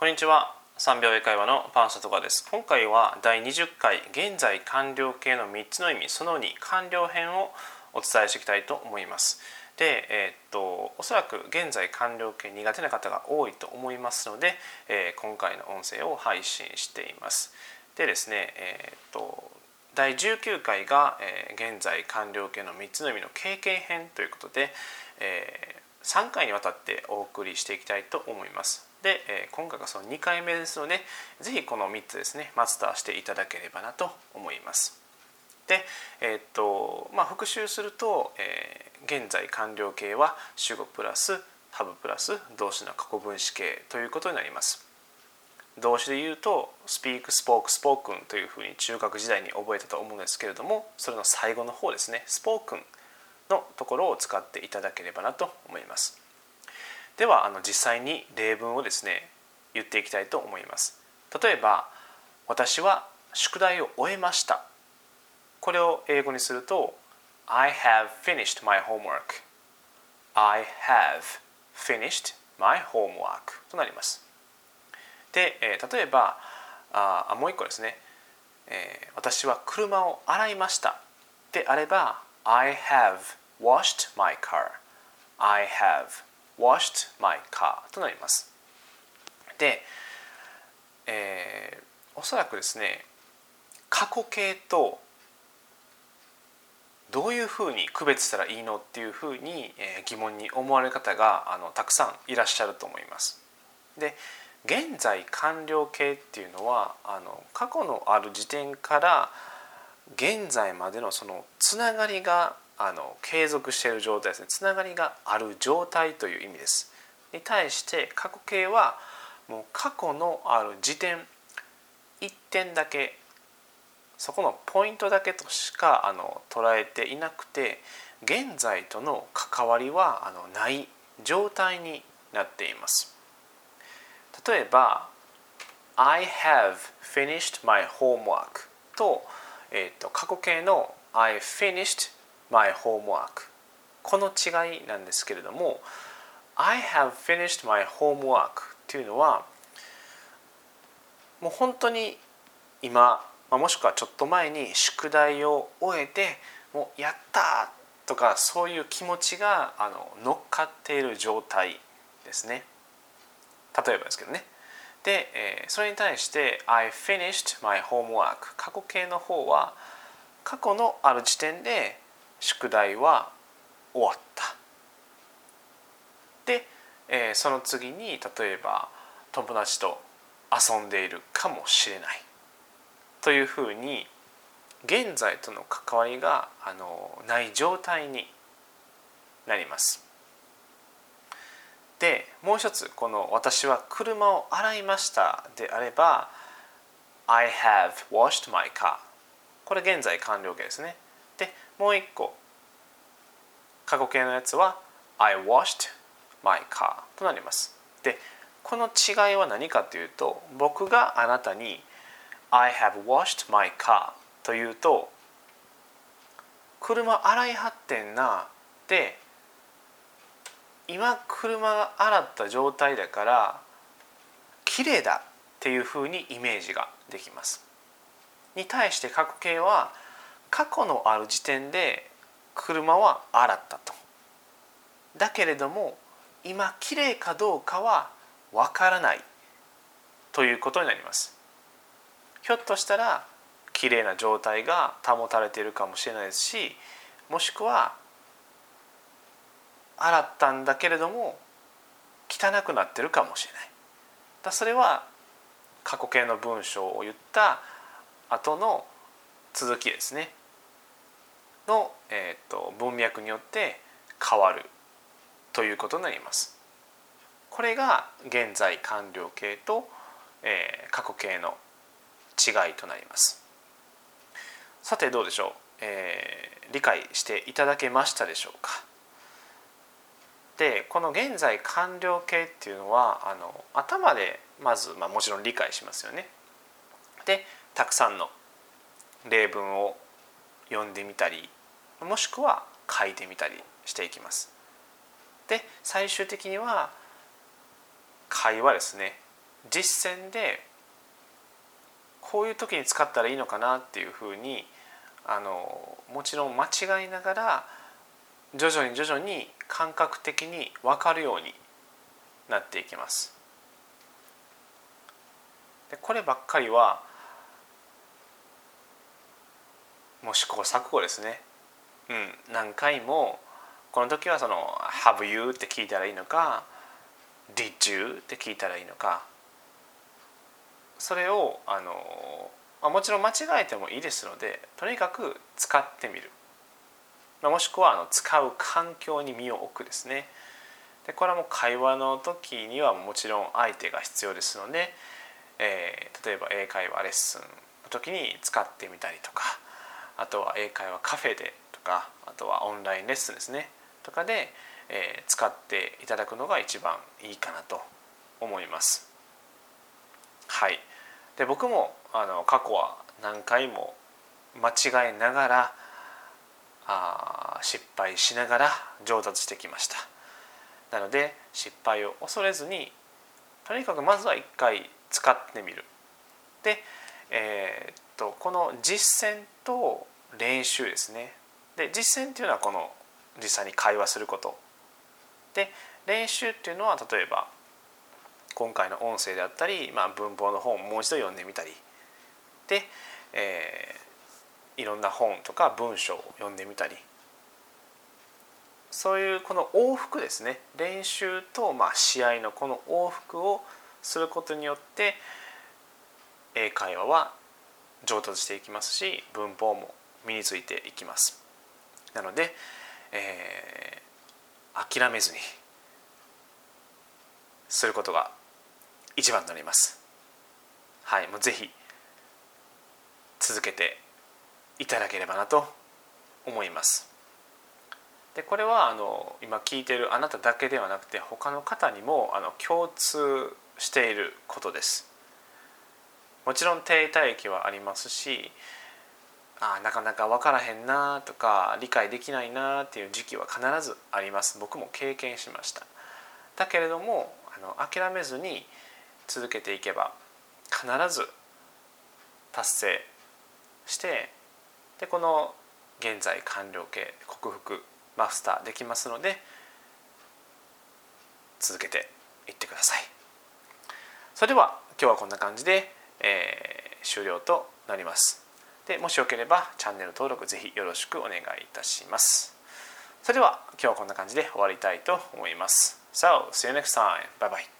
[0.00, 0.56] こんにちは。
[0.78, 2.48] 3秒英会話のパンサトカです。
[2.50, 7.52] 今回は第20回現在完了形の3つの意味その2完了編を
[7.92, 9.42] お伝えしていきたいと思います。
[9.76, 14.54] で、えー、っとおそらく現在完了形苦手な方が多いと思いますので、
[14.88, 17.52] えー、今回の音声を配信しています。
[17.94, 19.50] でですねえー、っと
[19.94, 24.72] 第19回が、え、現在完了形の3つの意味の経験編ということで、
[25.18, 31.00] えー、3回にわたってお送りしていきたいと思いますで、え今回がその2回目ですので
[31.40, 35.00] 是非この3つですねマスターしていただければなと思います。
[35.66, 35.84] で、
[36.20, 44.84] えー、っとまあ、復習すると、えー、現在完了形は主語プラスハブプラス動詞の過去分詞形ということになります。
[45.78, 52.80] 動詞で言うと speak, spoke, spoken というふうに中学時代に覚えたと思うんですけれどもそれの最後の方ですね spoken
[53.50, 56.20] のところを使っていただければなと思います。
[57.16, 59.28] ではあの実際に例文をですね
[59.74, 60.98] 言っていきたいと思います。
[61.42, 61.88] 例えば
[62.46, 64.64] 私は宿題を終えました。
[65.60, 66.94] これを英語にすると
[67.46, 69.42] I have finished my homework.
[70.34, 71.40] I have
[71.74, 74.24] finished my homework となります。
[75.32, 76.38] で、えー、例えば
[76.92, 77.98] あもう一個ですね、
[78.66, 81.00] えー、私は車を洗いました。
[81.52, 83.18] であれば I have
[83.60, 84.72] washed my car
[85.38, 86.24] I have
[86.58, 88.52] washed my car となります。
[89.58, 89.82] で、
[91.06, 93.04] えー、おそらくですね
[93.88, 95.00] 過去形と
[97.10, 103.40] どういうふうに区別したらいいのっていうふうに、え疑問に思われる方があのたくさんいらっしゃると思います。
[103.98, 104.16] で
[104.64, 109.30] 現在完了形っていうのはあの過去のある時点から
[110.14, 114.46] 現在までのそのつながりがあの継続している状態ですね。
[114.48, 116.90] つながりがある状態という意味です。
[117.30, 118.98] に対して過去形は
[119.48, 121.18] もう過去のある時点
[122.22, 123.18] 1点だけ
[124.16, 127.82] そこのポイントだけとしかあの捉えていなくて
[128.22, 130.88] 現在との関わりはあのない
[131.22, 132.02] 状態に
[132.32, 133.14] なっています。
[134.46, 135.08] 例えば
[135.96, 139.22] I have finished my homework と,、
[139.70, 142.10] えーと過去形の I finished
[142.50, 143.48] my homework.
[144.02, 145.80] この違いなんですけれども
[146.56, 148.50] I have finished my homework っ
[148.86, 149.44] ていうのは
[151.40, 152.18] もう本当に
[152.82, 156.38] 今まあもしくはちょっと前に宿題を終えて
[156.72, 157.72] もうやった
[158.06, 161.80] とかそういう気持ちがあの乗っかっている状態
[162.24, 162.64] ですね。
[163.86, 164.44] 例えばですけどね。
[165.04, 169.74] で、えー、それに対して I finished my homework 過去形の方は
[170.44, 171.98] 過去のある時点で
[172.40, 173.30] 宿題は
[173.92, 174.56] 終わった
[176.46, 176.66] で、
[177.08, 178.88] えー、その次に例えば
[179.32, 180.00] 友達と
[180.50, 182.22] 遊んでいるかもしれない
[183.20, 184.06] というふうに
[184.84, 188.26] 現在との関わりがあのない状態に
[189.46, 190.04] なります。
[191.98, 196.30] でもう一つこの「私は車を洗いました」であれば
[197.28, 198.96] 「I have washed my car」
[199.66, 200.96] これ現在完了形ですね。
[201.40, 202.34] でもう一個。
[203.86, 204.78] 過去形のやつは
[205.18, 205.88] I washed
[206.44, 207.74] my car となります。
[208.04, 208.18] で
[208.62, 211.82] この違いは何かというと僕があなたに
[212.52, 214.12] I have washed my car
[214.42, 215.10] というと
[216.78, 218.46] 車洗いはってんな
[218.86, 219.18] で
[220.86, 223.60] 今車が洗った状態だから
[224.64, 225.28] 綺麗だっ
[225.58, 227.64] ていうふうにイメージができます。
[228.54, 229.92] に対して過去形は
[230.50, 232.10] 過去のある時点で
[232.54, 233.92] 車は洗ったと。
[235.16, 235.96] だけれども
[236.44, 238.10] 今きれいかどうかは
[238.52, 239.24] わからない。
[240.32, 241.36] ということになります。
[242.42, 243.26] ひょっとしたら
[243.72, 246.76] きれいな状態が保たれているかもしれないですし
[247.28, 247.94] もしくは
[249.96, 251.38] 洗ったんだけれども
[252.28, 253.70] 汚くなってるかもしれない。
[254.42, 255.04] だそれは
[255.84, 257.60] 過去形の文章を言った
[258.28, 258.84] 後の
[259.52, 260.32] 続きですね。
[261.70, 263.80] の、えーと、文脈によって
[264.20, 264.66] 変わる
[265.52, 266.58] ということになります。
[267.48, 269.88] これが現在完了形と、
[270.42, 271.56] えー、過去形の
[272.36, 273.42] 違いとなります。
[274.82, 278.82] さてどうでしょう、えー、理解していただけましたでしょうか？
[280.58, 286.28] でこの現在完了形っていうのはあの頭でまず、まあ、もちろん理解しますよね。
[287.26, 287.44] で
[287.74, 288.28] たくさんの
[289.28, 289.96] 例文を
[290.68, 291.48] 読んでみたり
[292.00, 293.54] もしくは書いてみたり
[293.84, 294.52] していきます。
[295.48, 296.90] で最終的には
[298.28, 299.18] 会話ですね
[299.70, 300.64] 実践で
[302.20, 304.64] こういう時に使ったらいいのかなっていうふうに
[305.26, 307.66] あのもちろん間違いながら
[308.54, 311.54] 徐々に徐々に感覚的に分かるように
[312.48, 313.34] なっていきます。
[315.90, 317.02] でこればっかりは
[320.22, 321.40] もう試行錯誤ですね。
[322.10, 323.38] うん、何回も
[323.92, 326.64] この時はその「Have you?」って聞いたらいいのか
[327.54, 329.22] 「Did you?」って聞いたらいいのか
[330.98, 332.50] それをあの
[332.82, 336.30] ま、もちろん間違えてもいいですのでとにかく使ってみる、
[337.42, 340.28] ま、もしくはあの使う環境に身を置くですね
[341.06, 344.92] でこれはもう会話の時にはもちろん相手が必要ですので、
[345.58, 347.46] えー、例えば英会話レッスンの
[347.90, 349.44] 時に使ってみたりとか
[350.16, 351.54] あとは英会話カフェで
[351.84, 353.68] かあとはオンラインレッスンですね。
[354.02, 354.52] とかで、
[354.88, 357.80] えー、使っていただくのが一番いいかなと
[358.40, 359.10] 思います。
[360.46, 360.80] はい。
[361.36, 363.94] で僕もあの過去は何回も
[364.60, 365.74] 間違えながら
[366.86, 368.70] あ失敗しながら
[369.04, 369.96] 上達してきました。
[370.90, 372.92] なので失敗を恐れずに
[373.64, 375.84] とにかくまずは一回使ってみる。
[376.62, 376.82] で、
[377.30, 380.06] えー、っとこの実践と
[380.38, 381.32] 練習ですね。
[381.80, 382.90] で実践っていうのはこの
[383.42, 384.58] 実際に会話すること。
[385.54, 385.72] で
[386.06, 387.48] 練習っていうのは例えば
[388.54, 391.72] 今回の音声であったり、まあ、文法の本をもう一度読んでみたり。
[392.68, 392.82] で、
[393.32, 396.96] えー、いろんな本とか文章を読んでみたり。
[398.90, 400.60] そういうこの往復ですね。
[400.76, 403.62] 練習とまあ試合のこの往復を
[404.02, 405.14] することによって
[406.54, 407.32] 英会話は
[408.04, 409.94] 上達していきますし文法も
[410.26, 411.49] 身についていきます。
[412.14, 412.54] なので、
[413.12, 415.38] えー、諦めずに
[417.68, 418.30] することが
[419.16, 420.00] 一番になります。
[421.04, 421.70] はいもうぜひ
[423.40, 423.98] 続けて
[424.78, 425.64] いただければなと
[426.46, 427.08] 思います。
[428.34, 435.08] でこれはあの今聞いているあなただけではなくて他の方にもあの共通していることです。
[436.46, 438.50] もちろん停滞期はありますし
[439.60, 444.58] あなかなか分からへんなとか理解できないなっていう時期は必ずあります。
[444.58, 445.86] 僕も経験しました。
[446.56, 448.66] だけれどもあの諦めずに
[449.28, 450.12] 続けていけば
[450.70, 451.28] 必ず
[452.52, 453.06] 達成
[453.86, 454.30] して
[454.98, 455.54] でこの
[456.00, 457.84] 現在完了形克服
[458.16, 459.40] マスターできますので
[461.58, 462.08] 続けて
[462.48, 463.00] いってください。
[464.34, 468.39] それでは今日はこんな感じで、えー、終了となります。
[468.90, 471.42] でもしよければチャンネル登録ぜひよろしくお願いい
[471.72, 472.56] たします
[473.22, 477.22] それでは今日はこんな感じで終わりたいと思います So, see you next time.
[477.38, 477.79] Bye bye.